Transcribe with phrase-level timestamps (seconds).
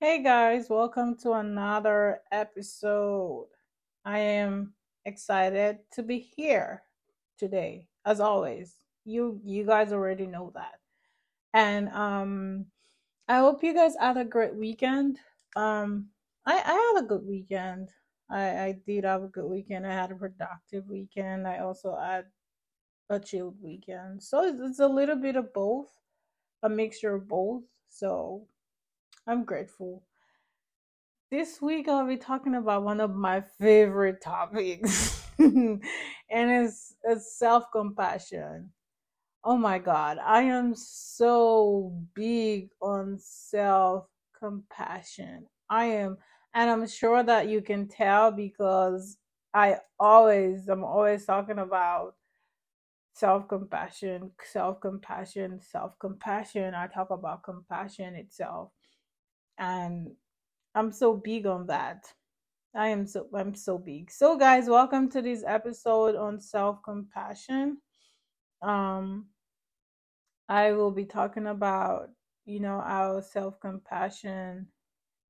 [0.00, 3.48] Hey guys, welcome to another episode.
[4.04, 4.74] I am
[5.04, 6.82] excited to be here
[7.38, 7.88] today.
[8.04, 10.78] As always, you you guys already know that.
[11.54, 12.66] And um
[13.28, 15.18] I hope you guys had a great weekend.
[15.56, 16.10] Um
[16.46, 17.90] I I had a good weekend.
[18.30, 19.86] I I did have a good weekend.
[19.86, 21.46] I had a productive weekend.
[21.46, 22.26] I also had
[23.10, 24.22] a chilled weekend.
[24.22, 25.90] So it's, it's a little bit of both,
[26.62, 27.64] a mixture of both.
[27.88, 28.46] So
[29.26, 30.02] I'm grateful.
[31.30, 35.80] This week I'll be talking about one of my favorite topics, and
[36.30, 38.70] it's, it's self compassion.
[39.44, 44.06] Oh my God, I am so big on self
[44.38, 45.46] compassion.
[45.70, 46.18] I am,
[46.54, 49.18] and I'm sure that you can tell because
[49.54, 52.14] I always, I'm always talking about
[53.14, 56.74] self compassion, self compassion, self compassion.
[56.74, 58.70] I talk about compassion itself,
[59.58, 60.10] and
[60.74, 62.12] I'm so big on that.
[62.74, 64.10] I am so I'm so big.
[64.10, 67.78] So guys, welcome to this episode on self-compassion.
[68.62, 69.26] Um
[70.48, 72.10] I will be talking about,
[72.44, 74.66] you know, how self-compassion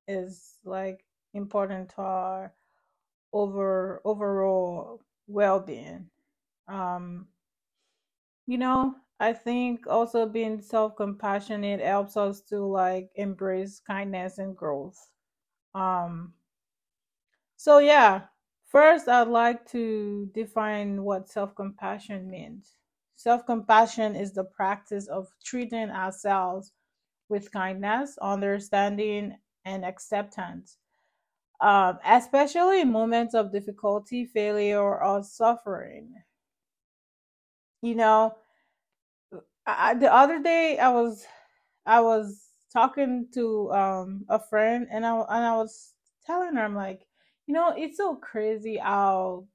[0.07, 2.53] is like important to our
[3.33, 6.09] over overall well-being.
[6.67, 7.27] Um
[8.47, 15.11] you know, I think also being self-compassionate helps us to like embrace kindness and growth.
[15.75, 16.35] Um
[17.57, 18.27] So, yeah,
[18.63, 22.77] first I'd like to define what self compassion means.
[23.15, 26.71] Self compassion is the practice of treating ourselves
[27.29, 30.77] with kindness, understanding, and acceptance,
[31.61, 36.23] um, especially in moments of difficulty, failure, or suffering.
[37.81, 38.35] You know,
[39.67, 41.25] I, the other day I was
[41.85, 45.93] I was talking to um a friend and I and I was
[46.25, 47.01] telling her I'm like,
[47.47, 49.47] you know, it's so crazy how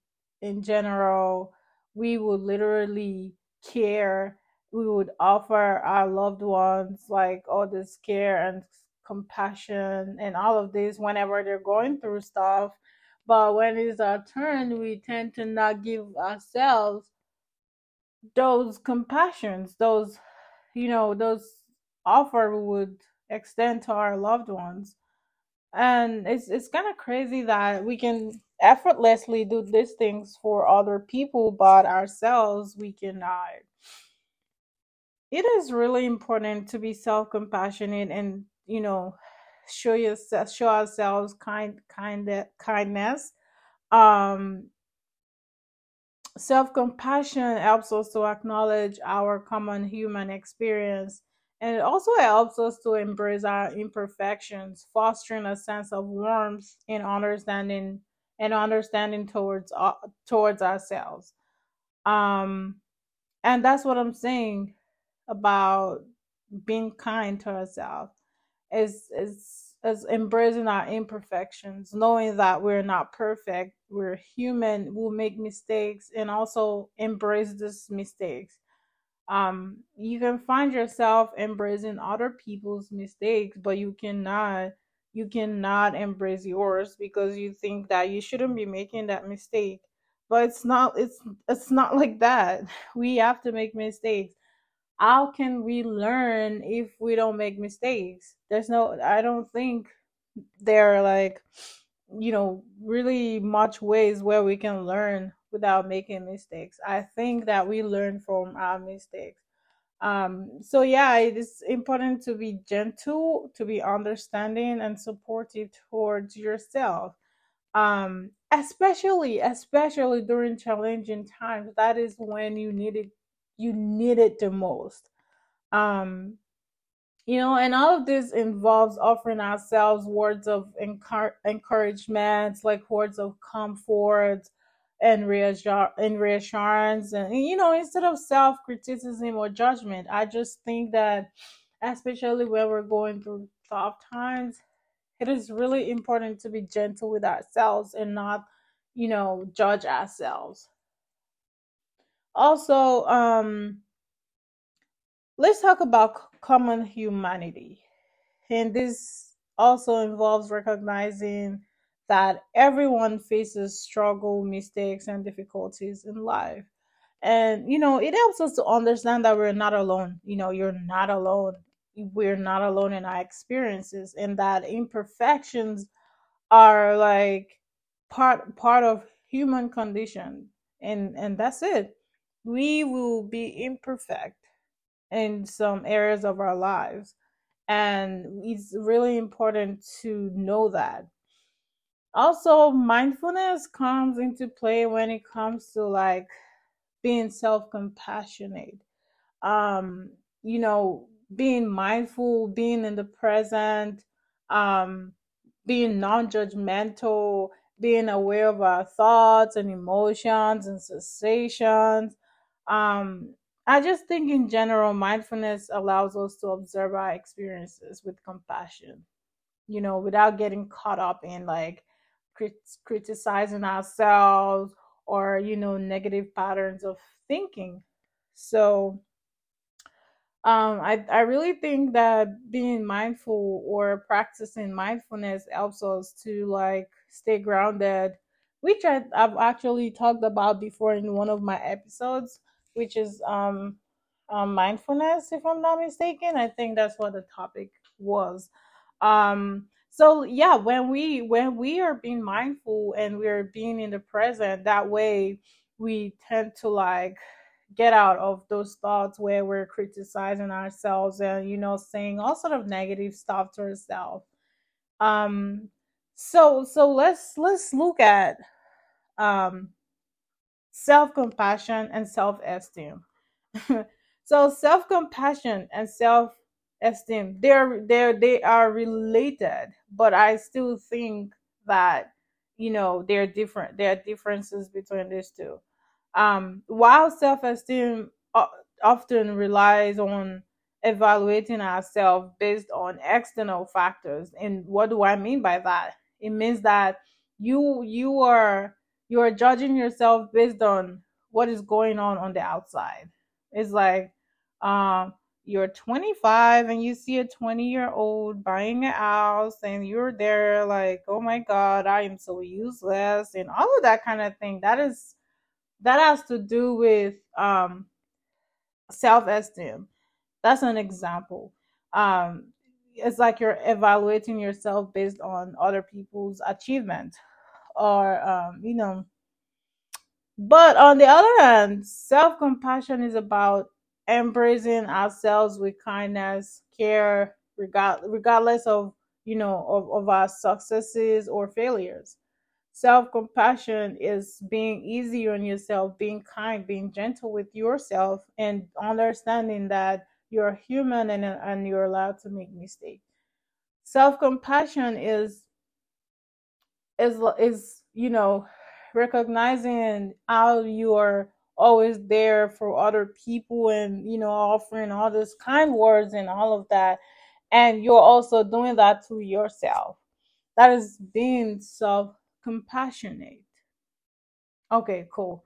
[0.43, 1.53] in general
[1.95, 3.35] we would literally
[3.73, 4.39] care,
[4.73, 8.63] we would offer our loved ones like all this care and
[9.07, 12.73] compassion and all of this whenever they're going through stuff.
[13.27, 17.09] But when it's our turn, we tend to not give ourselves
[18.35, 20.19] those compassions, those
[20.75, 21.45] you know, those
[22.07, 22.97] offer we would
[23.31, 24.97] extend to our loved ones.
[25.75, 30.99] And it's it's kind of crazy that we can effortlessly do these things for other
[30.99, 33.63] people, but ourselves we cannot.
[35.31, 39.15] It is really important to be self-compassionate and you know
[39.69, 43.33] show yourself show ourselves kind kind kindness.
[43.93, 44.71] Um,
[46.39, 51.23] Self compassion helps us to acknowledge our common human experience
[51.61, 57.05] and it also helps us to embrace our imperfections, fostering a sense of warmth and
[57.05, 58.01] understanding
[58.39, 59.93] and understanding towards uh,
[60.27, 61.35] towards ourselves.
[62.07, 62.77] Um,
[63.45, 64.75] and that's what I'm saying
[65.29, 66.03] about
[66.65, 68.13] being kind to ourselves
[68.73, 75.39] is is is embracing our imperfections, knowing that we're not perfect, we're human, we'll make
[75.39, 78.59] mistakes, and also embrace these mistakes.
[79.29, 84.73] Um, you can find yourself embracing other people's mistakes, but you cannot
[85.13, 89.81] you cannot embrace yours because you think that you shouldn't be making that mistake.
[90.29, 92.63] But it's not it's it's not like that.
[92.97, 94.35] We have to make mistakes
[94.99, 99.89] how can we learn if we don't make mistakes there's no i don't think
[100.61, 101.43] there are like
[102.19, 106.79] you know really much ways where we can learn without making mistakes.
[106.87, 109.43] I think that we learn from our mistakes.
[110.01, 116.37] Um so yeah it is important to be gentle to be understanding and supportive towards
[116.37, 117.15] yourself.
[117.75, 123.11] Um especially especially during challenging times that is when you need it
[123.59, 125.11] you need it the most.
[125.73, 126.40] Um
[127.27, 133.19] you know and all of this involves offering ourselves words of encour- encouragement like words
[133.19, 134.43] of comfort
[135.03, 140.93] and reassur- and reassurance and you know instead of self-criticism or judgment i just think
[140.93, 141.31] that
[141.83, 144.59] especially when we're going through tough times
[145.21, 148.47] it is really important to be gentle with ourselves and not
[148.95, 150.69] you know judge ourselves.
[152.35, 153.79] Also um
[155.41, 157.81] let's talk about common humanity.
[158.51, 161.63] And this also involves recognizing
[162.09, 166.67] that everyone faces struggle mistakes and difficulties in life.
[167.23, 170.21] And you know it helps us to understand that we're not alone.
[170.25, 171.55] You know you're not alone.
[171.97, 175.87] We're not alone in our experiences and that imperfections
[176.51, 177.59] are like
[178.11, 180.49] part part of human condition.
[180.83, 181.97] And and that's it.
[182.45, 184.40] We will be imperfect
[185.11, 187.15] in some areas of our lives.
[187.69, 191.07] And it's really important to know that.
[192.15, 196.27] Also mindfulness comes into play when it comes to like
[197.03, 198.83] being self-compassionate.
[199.43, 200.11] Um
[200.43, 204.05] you know being mindful being in the present
[204.49, 205.13] um
[205.67, 212.17] being non-judgmental being aware of our thoughts and emotions and sensations.
[212.67, 213.35] Um
[213.67, 219.05] i just think in general mindfulness allows us to observe our experiences with compassion
[219.69, 221.85] you know without getting caught up in like
[222.35, 224.75] crit- criticizing ourselves
[225.07, 226.97] or you know negative patterns of
[227.29, 227.83] thinking.
[228.35, 229.01] So
[230.45, 236.89] um i i really think that being mindful or practicing mindfulness helps us to like
[237.11, 238.13] stay grounded
[238.63, 242.41] which I, i've actually talked about before in one of my episodes
[242.75, 243.77] which is um,
[244.31, 246.37] um mindfulness if i'm not mistaken.
[246.37, 248.49] I think that's what the topic was.
[249.01, 253.99] Um so yeah when we when we are being mindful and we're being in the
[253.99, 255.41] present that way
[255.79, 257.17] we tend to like
[257.77, 262.53] get out of those thoughts where we're criticizing ourselves and you know saying all sort
[262.53, 264.27] of negative stuff to ourselves.
[265.01, 265.69] Um
[266.15, 268.37] so so let's let's look at
[269.19, 269.71] um
[270.71, 273.03] self-compassion and self-esteem
[274.25, 281.33] so self-compassion and self-esteem they're they're they are related but i still think
[281.67, 282.13] that
[282.57, 285.59] you know they're different there are differences between these two
[286.15, 288.11] um, while self esteem
[288.83, 290.43] often relies on
[290.83, 294.33] evaluating ourselves based on external factors.
[294.41, 295.95] And what do I mean by that?
[296.21, 296.99] It means that
[297.39, 298.77] you you are
[299.11, 301.03] you are judging yourself based on
[301.33, 303.11] what is going on on the outside.
[303.53, 304.13] It's like
[304.63, 305.15] um
[305.45, 310.65] you're 25 and you see a 20 year old buying a house and you're there
[310.65, 314.61] like oh my god i am so useless and all of that kind of thing.
[314.63, 315.17] That is
[315.83, 317.87] that has to do with um,
[318.91, 319.89] self-esteem.
[320.43, 321.53] That's an example.
[321.95, 322.53] Um,
[322.95, 327.17] it's like you're evaluating yourself based on other people's achievement
[327.81, 329.05] or um, you know
[330.39, 333.69] but on the other hand self-compassion is about
[334.09, 338.95] embracing ourselves with kindness care regard, regardless of
[339.25, 342.17] you know of, of our successes or failures
[342.73, 349.69] Self compassion is being easy on yourself, being kind, being gentle with yourself, and understanding
[349.69, 353.05] that you're human and, and you're allowed to make mistakes.
[353.85, 355.45] Self compassion is
[357.01, 358.47] is is you know
[358.95, 365.35] recognizing how you are always there for other people and you know offering all these
[365.45, 366.99] kind words and all of that
[367.53, 369.97] and you're also doing that to yourself
[370.57, 372.15] that is being self
[372.45, 373.43] compassionate.
[374.73, 375.45] Okay, cool.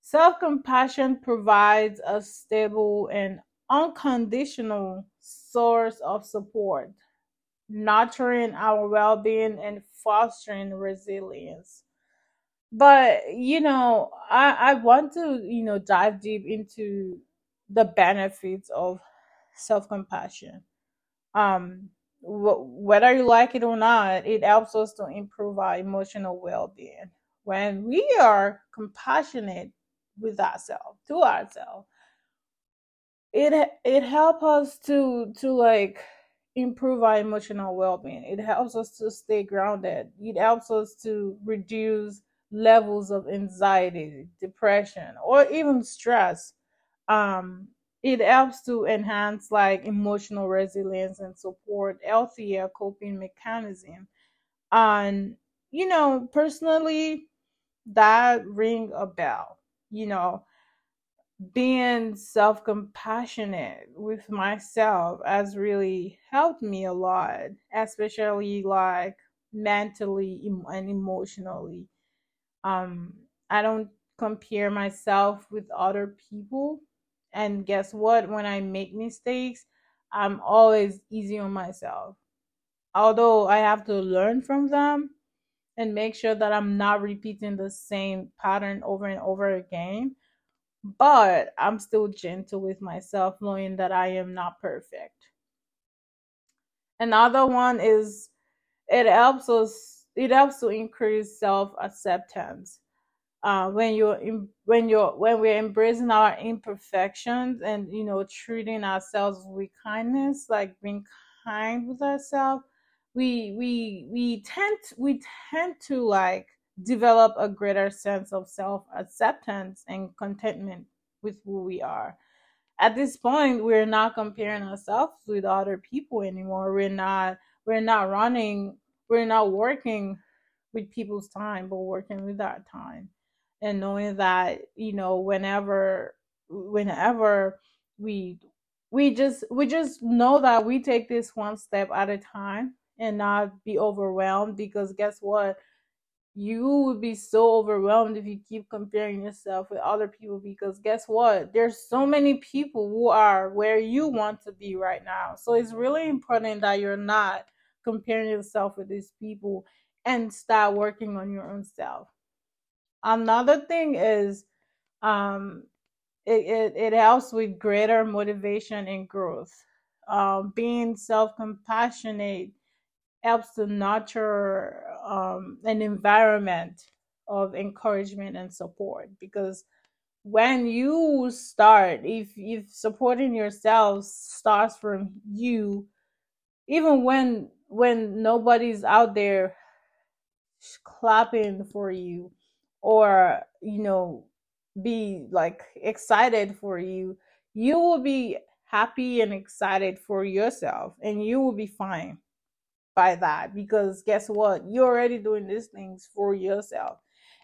[0.00, 6.90] Self compassion provides a stable and unconditional source of support,
[7.70, 11.84] nurturing our well being and fostering resilience.
[12.72, 17.18] But, you know, I, I want to, you know, dive deep into
[17.68, 19.00] the benefits of
[19.56, 20.62] self compassion.
[21.34, 21.90] Um,
[22.22, 27.10] whether you like it or not, it helps us to improve our emotional well being.
[27.44, 29.72] When we are compassionate
[30.20, 31.86] with ourselves, to ourselves,
[33.32, 36.00] it it helps us to to like
[36.62, 38.24] improve our emotional well-being.
[38.24, 40.10] It helps us to stay grounded.
[40.20, 46.54] It helps us to reduce levels of anxiety depression or even stress.
[47.08, 47.68] Um
[48.02, 54.08] it helps to enhance like emotional resilience and support healthier coping mechanism.
[54.72, 55.36] And
[55.70, 57.28] you know personally
[57.86, 59.58] that ring a bell
[59.90, 60.44] you know
[61.54, 69.16] being self-compassionate with myself has really helped me a lot especially like
[69.52, 70.42] mentally
[70.72, 71.86] and emotionally
[72.64, 73.14] um
[73.50, 76.80] i don't compare myself with other people
[77.32, 78.28] and guess what?
[78.28, 79.66] When I make mistakes,
[80.12, 82.16] I'm always easy on myself.
[82.94, 85.10] Although I have to learn from them
[85.76, 90.16] and make sure that I'm not repeating the same pattern over and over again.
[90.82, 95.14] But I'm still gentle with myself, knowing that I am not perfect.
[96.98, 98.30] Another one is
[98.88, 102.80] it helps us it helps to increase self acceptance
[103.42, 104.18] uh, when you're
[104.64, 110.74] when you're when we're embracing our imperfections and you know treating ourselves with kindness like
[110.82, 111.04] being
[111.44, 112.62] kind with ourselves
[113.14, 115.20] we we we tend we
[115.50, 116.48] tend to like
[116.84, 120.86] develop a greater sense of self acceptance and contentment
[121.22, 122.16] with who we are.
[122.80, 126.72] At this point we're not comparing ourselves with other people anymore.
[126.72, 128.76] We're not we're not running
[129.08, 130.18] we're not working
[130.72, 133.08] with people's time but working with our time.
[133.62, 136.14] And knowing that you know whenever
[136.48, 137.60] whenever
[137.98, 138.38] we
[138.90, 143.18] we just we just know that we take this one step at a time and
[143.18, 145.58] not be overwhelmed because guess what
[146.34, 151.06] you would be so overwhelmed if you keep comparing yourself with other people because guess
[151.06, 151.52] what?
[151.52, 155.34] There's so many people who are where you want to be right now.
[155.36, 157.46] So it's really important that you're not
[157.84, 159.66] comparing yourself with these people
[160.04, 162.08] and start working on your own self.
[163.02, 164.44] Another thing is
[165.02, 165.64] um
[166.26, 169.52] it, it, it helps with greater motivation and growth.
[170.08, 172.50] Um, being self-compassionate
[173.22, 176.82] helps to nurture um, an environment
[177.28, 179.08] of encouragement and support.
[179.20, 179.64] Because
[180.22, 185.86] when you start if if supporting yourself starts from you
[186.68, 189.56] even when when nobody's out there
[190.84, 192.30] clapping for you
[192.82, 194.24] or you know
[194.82, 197.16] be like excited for you
[197.54, 202.18] you will be happy and excited for yourself and you will be fine
[203.00, 204.62] by that because guess what?
[204.68, 206.98] You're already doing these things for yourself.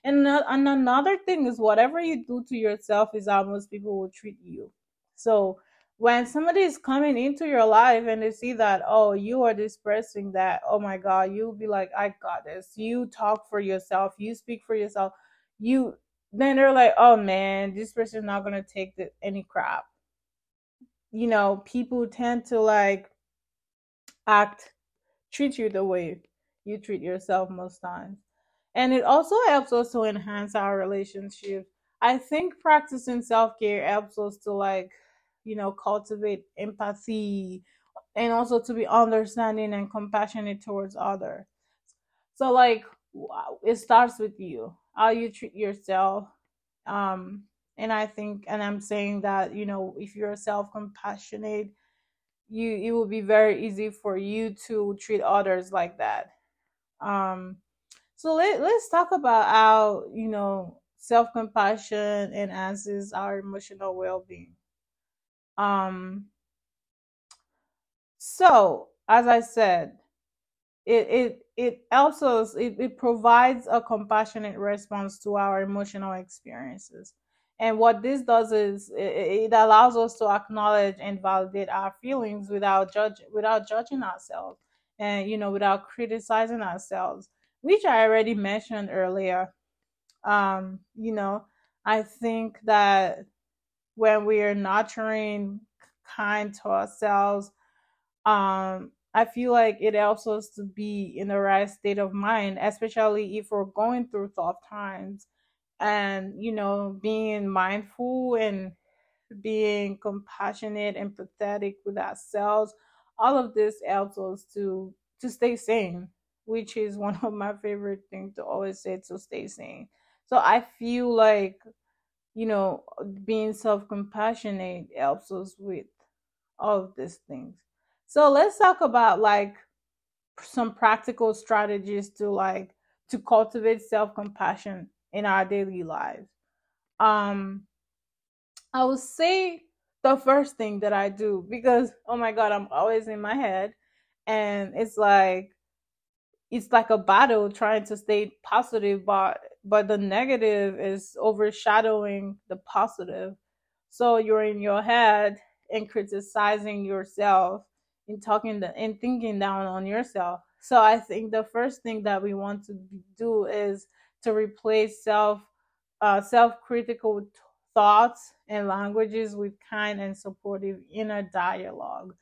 [0.04, 4.10] And, and another thing is whatever you do to yourself is how most people will
[4.10, 4.70] treat you.
[5.14, 5.58] So
[5.96, 9.78] when somebody is coming into your life and they see that oh you are this
[9.78, 12.72] person that oh my god you'll be like i got this.
[12.76, 15.14] You talk for yourself you speak for yourself
[15.58, 15.94] you
[16.34, 19.86] then they're like oh man this person's not gonna take the, any crap.
[21.12, 23.10] You know people tend to like
[24.26, 24.75] act
[25.32, 26.20] treat you the way
[26.64, 28.18] you treat yourself most times.
[28.74, 31.68] And it also helps us to enhance our relationship.
[32.02, 34.90] I think practicing self-care helps us to like
[35.44, 37.62] you know cultivate empathy
[38.16, 41.46] and also to be understanding and compassionate towards others.
[42.34, 42.84] So like
[43.62, 46.28] it starts with you how you treat yourself.
[46.86, 47.44] Um
[47.78, 51.70] and i think and i'm saying that you know if you're self compassionate
[52.48, 56.32] you it will be very easy for you to treat others like that.
[57.00, 57.56] Um
[58.16, 64.52] so let, let's talk about how you know self-compassion enhances our emotional well-being.
[65.58, 66.26] Um
[68.18, 69.92] so as i said
[70.86, 77.14] it it it us it, it provides a compassionate response to our emotional experiences
[77.58, 82.92] and what this does is it, allows us to acknowledge and validate our feelings without
[82.92, 84.60] judge without judging ourselves
[84.98, 87.28] and you know without criticizing ourselves
[87.62, 89.52] which i already mentioned earlier
[90.24, 91.44] um you know
[91.84, 93.18] i think that
[93.94, 95.60] when we are nurturing
[96.04, 97.50] kind to ourselves
[98.26, 102.58] um I feel like it helps us to be in the right state of mind,
[102.60, 105.26] especially if we're going through tough times.
[105.80, 108.72] And, you know, being mindful and
[109.40, 112.74] being compassionate and empathetic with ourselves,
[113.18, 116.08] all of this helps us to to stay sane,
[116.44, 119.88] which is one of my favorite things to always say to stay sane.
[120.26, 121.60] So I feel like,
[122.34, 122.84] you know,
[123.24, 125.86] being self compassionate helps us with
[126.58, 127.56] all of these things.
[128.06, 129.56] So let's talk about like
[130.42, 132.74] some practical strategies to like
[133.10, 136.28] to cultivate self-compassion in our daily lives.
[137.00, 137.66] Um
[138.72, 139.62] I would say
[140.02, 143.72] the first thing that I do because oh my god, I'm always in my head
[144.26, 145.50] and it's like
[146.50, 152.56] it's like a battle trying to stay positive but but the negative is overshadowing the
[152.58, 153.34] positive.
[153.90, 155.38] So you're in your head
[155.72, 157.62] and criticizing yourself
[158.08, 160.40] and talking the, in thinking down on yourself.
[160.60, 162.78] So I think the first thing that we want to
[163.16, 163.86] do is
[164.26, 165.40] to replace self
[166.00, 167.28] uh, self critical t-
[167.74, 172.14] thoughts and languages with kind and supportive inner dialogue.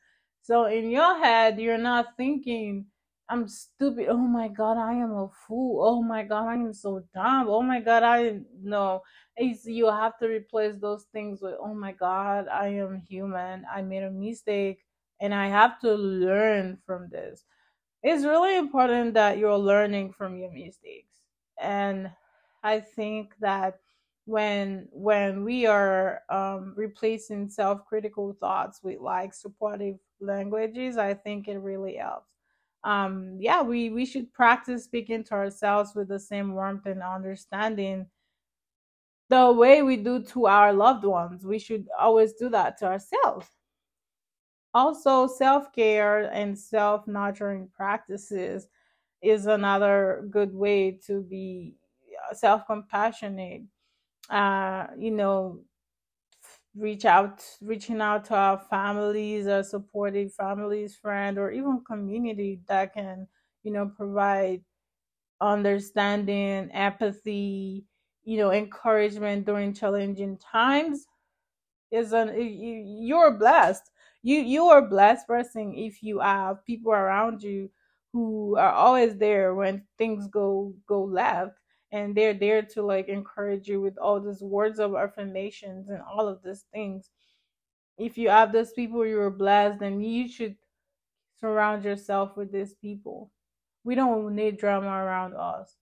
[0.43, 2.85] So in your head, you're not thinking,
[3.29, 4.07] I'm stupid.
[4.09, 5.83] Oh my God, I am a fool.
[5.83, 7.47] Oh my God, I am so dumb.
[7.49, 9.01] Oh my God, I know.
[9.35, 13.65] It's, you have to replace those things with, oh my God, I am human.
[13.73, 14.85] I made a mistake
[15.19, 17.43] and I have to learn from this.
[18.03, 21.14] It's really important that you're learning from your mistakes.
[21.59, 22.11] And
[22.63, 23.79] I think that
[24.25, 31.59] when when we are um, replacing self-critical thoughts with like supportive languages, I think it
[31.59, 32.31] really helps.
[32.83, 38.07] Um, yeah, we we should practice speaking to ourselves with the same warmth and understanding
[39.29, 41.45] the way we do to our loved ones.
[41.45, 43.47] We should always do that to ourselves.
[44.73, 48.67] Also, self care and self nurturing practices
[49.21, 51.75] is another good way to be
[52.33, 53.63] self compassionate.
[54.29, 55.61] Uh, you know,
[56.75, 62.93] reach out, reaching out to our families, our supportive families, friend, or even community that
[62.93, 63.27] can,
[63.63, 64.61] you know, provide
[65.41, 67.85] understanding, empathy,
[68.25, 71.07] you know, encouragement during challenging times
[71.91, 73.91] is an you, you're blessed.
[74.23, 77.69] You you are blessed person if you have people around you
[78.15, 81.59] who are always there when things go go left
[81.91, 86.27] and they're there to like encourage you with all these words of affirmations and all
[86.29, 87.11] of these things.
[87.97, 90.57] If you have those people you're blessed, then you should
[91.39, 93.31] surround yourself with these people.
[93.83, 95.77] We don't need drama around us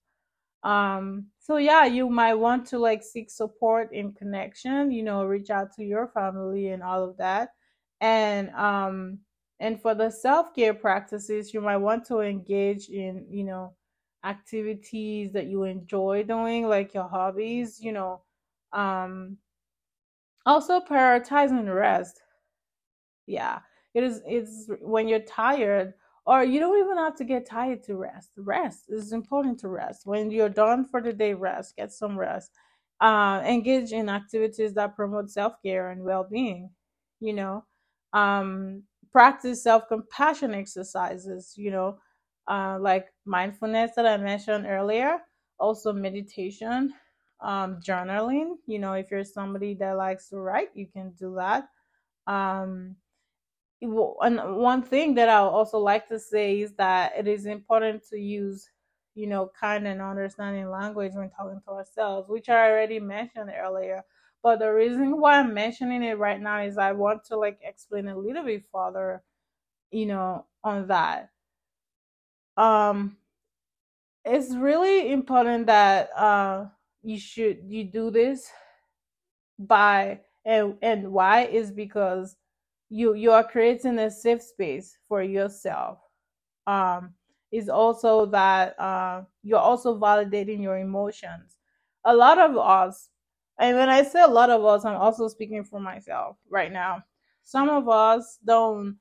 [0.64, 5.50] um so yeah you might want to like seek support and connection you know reach
[5.50, 7.50] out to your family and all of that
[8.00, 9.18] and um
[9.60, 13.72] and for the self-care practices you might want to engage in you know
[14.24, 18.20] activities that you enjoy doing like your hobbies you know
[18.72, 19.36] um
[20.46, 22.20] also prioritizing rest.
[23.26, 23.60] Yeah
[23.94, 25.94] it is it's when you're tired
[26.26, 28.30] or you don't even have to get tired to rest.
[28.36, 30.06] Rest is important to rest.
[30.06, 32.50] When you're done for the day rest get some rest.
[33.00, 36.70] Uh, engage in activities that promote self-care and well-being
[37.20, 37.64] you know?
[38.12, 41.98] Um, practice self-compassion exercises you know
[42.48, 45.20] uh, like mindfulness that i mentioned earlier
[45.60, 46.94] also meditation
[47.42, 51.68] um, journaling you know if you're somebody that likes to write you can do that
[52.28, 52.96] um,
[53.80, 58.18] and one thing that I also like to say is that it is important to
[58.18, 58.68] use,
[59.14, 64.02] you know, kind and understanding language when talking to ourselves, which I already mentioned earlier.
[64.44, 68.08] But the reason why I'm mentioning it right now is I want to like explain
[68.08, 69.24] a little bit further,
[69.92, 71.30] you know, on that.
[72.56, 73.16] Um,
[74.24, 76.66] it's really important that uh
[77.02, 78.50] you should you do this
[79.58, 82.36] by and and why is because
[82.90, 85.98] you you are creating a safe space for yourself
[86.66, 87.14] um
[87.52, 91.58] is also that uh, you're also validating your emotions
[92.04, 93.10] a lot of us
[93.58, 97.02] and when i say a lot of us i'm also speaking for myself right now.
[97.42, 98.96] Some of us don't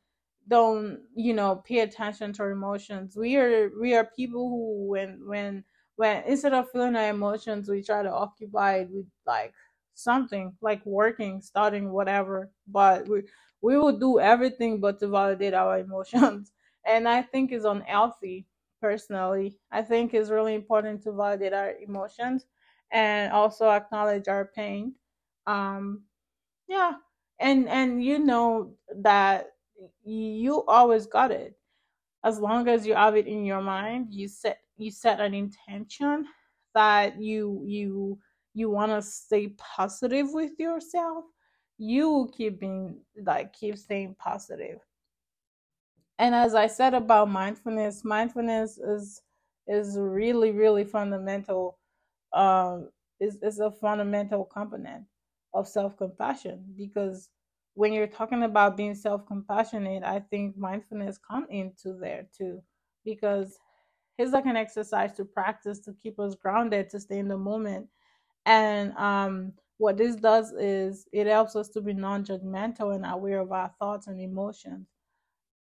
[0.49, 3.15] don't you know pay attention to our emotions.
[3.15, 5.63] We are we are people who when when
[5.95, 9.53] when instead of feeling our emotions we try to occupy it with like
[9.93, 12.51] something like working starting whatever.
[12.67, 13.23] But we
[13.61, 16.51] we will do everything but to validate our emotions.
[16.85, 18.45] And i think it's unhealthy
[18.81, 19.57] personally.
[19.71, 22.45] I think it's really important to validate our emotions
[22.93, 24.95] and also acknowledge our pain.
[25.47, 26.03] Um
[26.67, 26.93] yeah
[27.39, 29.47] and and you know that
[30.03, 31.55] you always got it.
[32.23, 36.25] As long as you have it in your mind you set you set an intention
[36.75, 38.19] that you you
[38.53, 41.25] you want to stay positive with yourself
[41.77, 44.79] you keep being like keep staying positive.
[46.19, 49.21] And as i said about mindfulness mindfulness is
[49.67, 51.77] is really really fundamental
[52.33, 55.05] um is, is a fundamental component
[55.53, 57.29] of self-compassion because
[57.75, 62.61] when you're talking about being self-compassionate i think mindfulness come into there too
[63.05, 63.59] because
[64.17, 67.87] it's like an exercise to practice to keep us grounded to stay in the moment.
[68.45, 73.51] And um what this does is it helps us to be non-judgmental and aware of
[73.51, 74.87] our thoughts and emotions.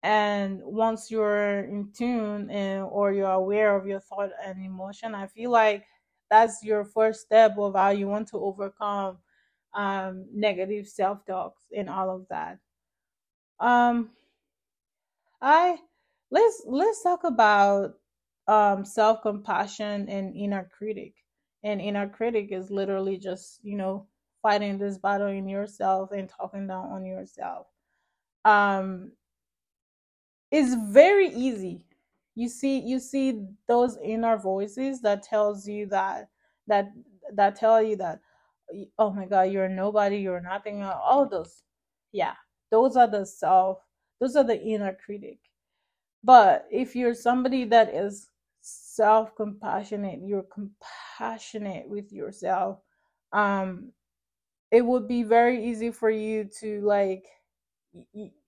[0.03, 5.27] And once you're in tune and or you're aware of your thought and emotion i
[5.27, 5.85] feel like
[6.33, 9.19] that's your first step of how you want to overcome
[9.75, 12.59] um, negative self-talks and all of that.
[13.59, 14.11] Um
[15.41, 15.77] i
[16.31, 17.95] let's let's talk about
[18.47, 21.13] um self-compassion and inner critic.
[21.63, 24.07] And inner critic is literally just you know
[24.41, 27.67] fighting this battle in yourself and talking down on yourself.
[28.45, 29.11] Um
[30.51, 31.85] it's very easy
[32.35, 36.29] you see you see those inner voices that tells you that
[36.67, 36.91] that
[37.33, 38.19] that tell you that
[38.97, 41.63] oh my god you're nobody you're nothing all those.
[42.11, 42.33] Yeah
[42.71, 43.79] those are the self
[44.19, 45.39] those are the inner critic.
[46.23, 48.29] But if you're somebody that is
[48.61, 52.79] self compassionate you're compassionate with yourself
[53.33, 53.91] um
[54.71, 57.25] it would be very easy for you to like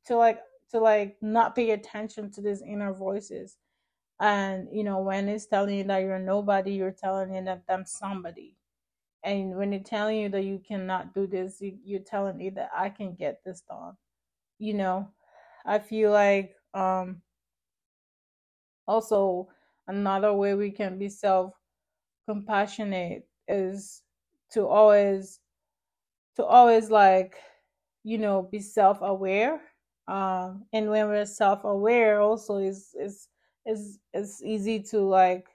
[0.07, 0.39] to like
[0.71, 3.57] to like not pay attention to these inner voices
[4.19, 7.85] and you know when it's telling you that you're nobody you're telling you that i'm
[7.85, 8.55] somebody.
[9.23, 12.71] And when it's telling you that you cannot do this you, you're telling me that
[12.75, 13.95] i can get this done.
[14.59, 15.09] You know
[15.65, 17.21] i feel like um
[18.87, 19.47] also
[19.87, 21.53] another way we can be self
[22.27, 24.01] compassionate is
[24.51, 25.39] to always
[26.35, 27.35] to always like
[28.03, 29.61] you know be self aware
[30.07, 33.27] um and when we're self aware also is is
[33.65, 35.47] is it's easy to like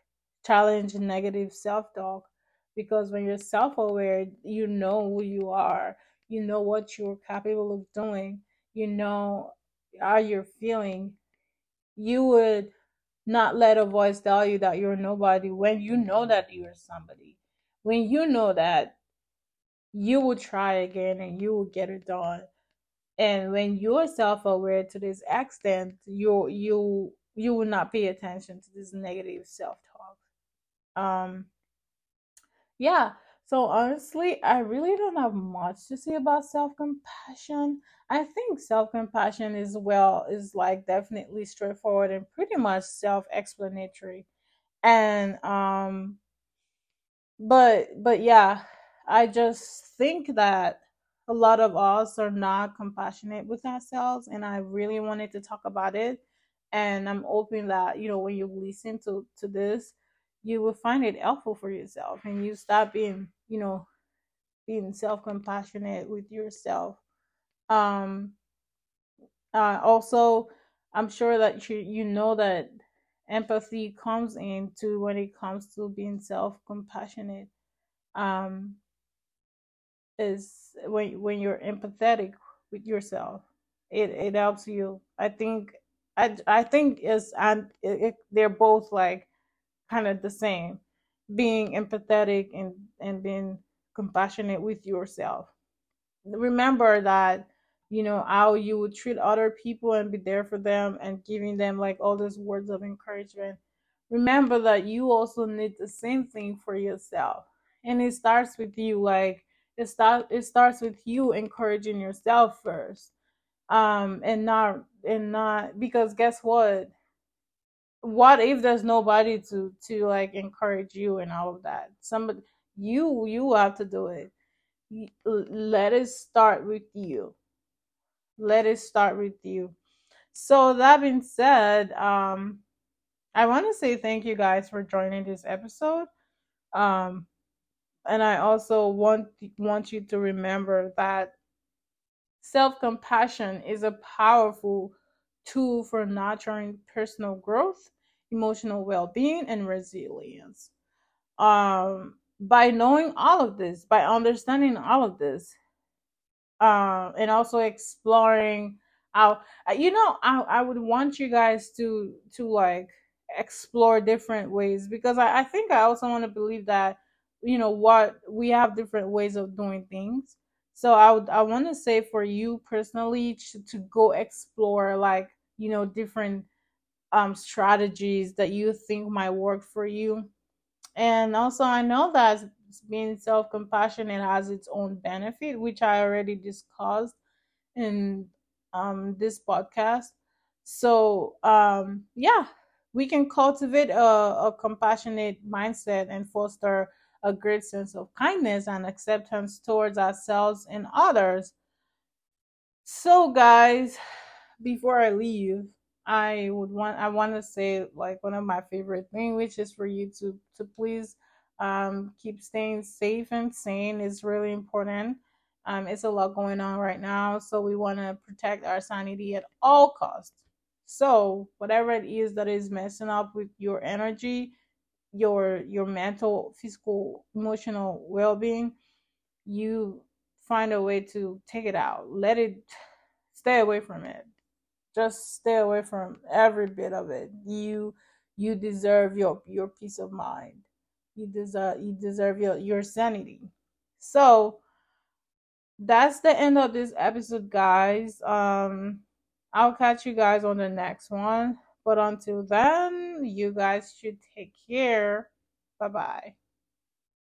[0.46, 2.25] challenge negative self talk
[2.77, 5.96] because when you're self aware you know who you are.
[6.29, 8.40] You know what you're capable of doing.
[8.75, 9.53] You know
[10.01, 11.14] how you're feeling.
[11.96, 12.70] You would
[13.27, 17.37] not let a voice tell you that you're nobody when you know that you're somebody.
[17.83, 18.96] When you know that
[19.92, 22.42] you will try again and you will get it done.
[23.18, 28.68] And when you're self-aware to this extent you you you will not pay attention to
[28.74, 30.16] this negative self-talk.
[30.96, 31.46] Um
[32.78, 33.12] yeah
[33.46, 37.80] so honestly i really don't have much to say about self-compassion.
[38.12, 44.26] I think self-compassion is well is like definitely straightforward and pretty much self-explanatory.
[44.82, 46.16] And um
[47.38, 48.62] but but yeah
[49.06, 50.80] i just think that
[51.28, 55.60] a lot of us are not compassionate with ourselves and i really wanted to talk
[55.64, 56.20] about it
[56.72, 59.94] and i'm hoping that you know when you listen to to this
[60.42, 63.87] you will find it helpful for yourself and you stop being you know
[64.66, 66.96] being self-compassionate with yourself.
[67.68, 68.33] Um
[69.54, 70.48] uh, also
[70.94, 72.70] i'm sure that you you know that
[73.28, 77.48] empathy comes into when it comes to being self-compassionate.
[78.14, 78.76] Um
[80.18, 82.35] is when when you're empathetic
[82.72, 83.42] with yourself
[83.90, 85.00] it it helps you.
[85.18, 85.74] I think
[86.20, 87.33] i i think is
[87.83, 89.28] it, they're both like
[89.90, 90.78] kind of the same.
[91.35, 93.59] Being empathetic and and being
[93.94, 95.48] compassionate with yourself.
[96.24, 97.48] Remember that
[97.88, 101.56] you know how you would treat other people and be there for them and giving
[101.56, 103.59] them like all those words of encouragement.
[104.11, 107.44] Remember that you also need the same thing for yourself.
[107.85, 109.44] And it starts with you like
[109.76, 113.12] it start it starts with you encouraging yourself first
[113.70, 116.90] um and not and not because guess what?
[118.02, 121.90] What if there's nobody to to like encourage you and all of that?
[122.00, 122.40] Somebody
[122.76, 124.33] you you have to do it.
[125.24, 127.35] Let it start with you.
[128.38, 129.74] Let it start with you.
[130.33, 132.61] So that being said um
[133.35, 136.06] i want to say thank you guys for joining this episode.
[136.74, 137.26] Um
[138.06, 139.28] and i also want
[139.59, 141.35] want you to remember that
[142.42, 144.92] self-compassion is a powerful
[145.44, 147.90] tool for nurturing personal growth
[148.33, 150.70] emotional well-being and resilience.
[151.38, 155.55] Um by knowing all of this by understanding all of this
[156.61, 158.76] um and also exploring
[159.12, 159.40] how
[159.76, 162.88] you know I, I would want you guys to to like
[163.38, 166.98] explore different ways because I, I think I also want to believe that
[167.42, 170.37] you know what we have different ways of doing things
[170.80, 175.28] so i would i want to say for you personally to, to go explore like
[175.58, 176.42] you know different
[177.12, 180.24] um strategies that you think might work for you.
[180.96, 182.42] And also i know that
[182.88, 187.14] being self-compassionate has its own benefit which i already discussed
[187.76, 188.24] in
[188.72, 190.06] um this podcast.
[190.64, 192.46] So um yeah
[192.94, 196.88] we can cultivate a, a compassionate mindset and foster
[197.22, 201.52] a great sense of kindness and acceptance towards ourselves and others.
[202.85, 203.96] So, guys,
[204.62, 205.64] before I leave,
[206.06, 209.72] I would want I want to say like one of my favorite things, which is
[209.72, 211.16] for you to to please
[211.61, 215.18] um, keep staying safe and sane is really important.
[215.66, 219.37] Um, it's a lot going on right now, so we want to protect our sanity
[219.37, 220.42] at all costs.
[220.87, 224.52] So, whatever it is that is messing up with your energy,
[225.12, 228.73] your your mental physical emotional well-being
[229.44, 230.03] you
[230.46, 232.11] find a way to take it out.
[232.11, 232.62] Let it
[233.33, 234.25] stay away from it.
[234.94, 237.31] Just stay away from every bit of it.
[237.46, 237.94] You
[238.37, 240.55] you deserve your your peace of mind.
[241.14, 243.40] You deserve you deserve your your sanity.
[243.99, 244.59] So
[245.79, 248.20] that's the end of this episode guys.
[248.23, 249.01] Um
[249.53, 251.59] I'll catch you guys on the next one.
[251.84, 255.30] But until then, you guys should take care.
[255.78, 256.34] Bye bye.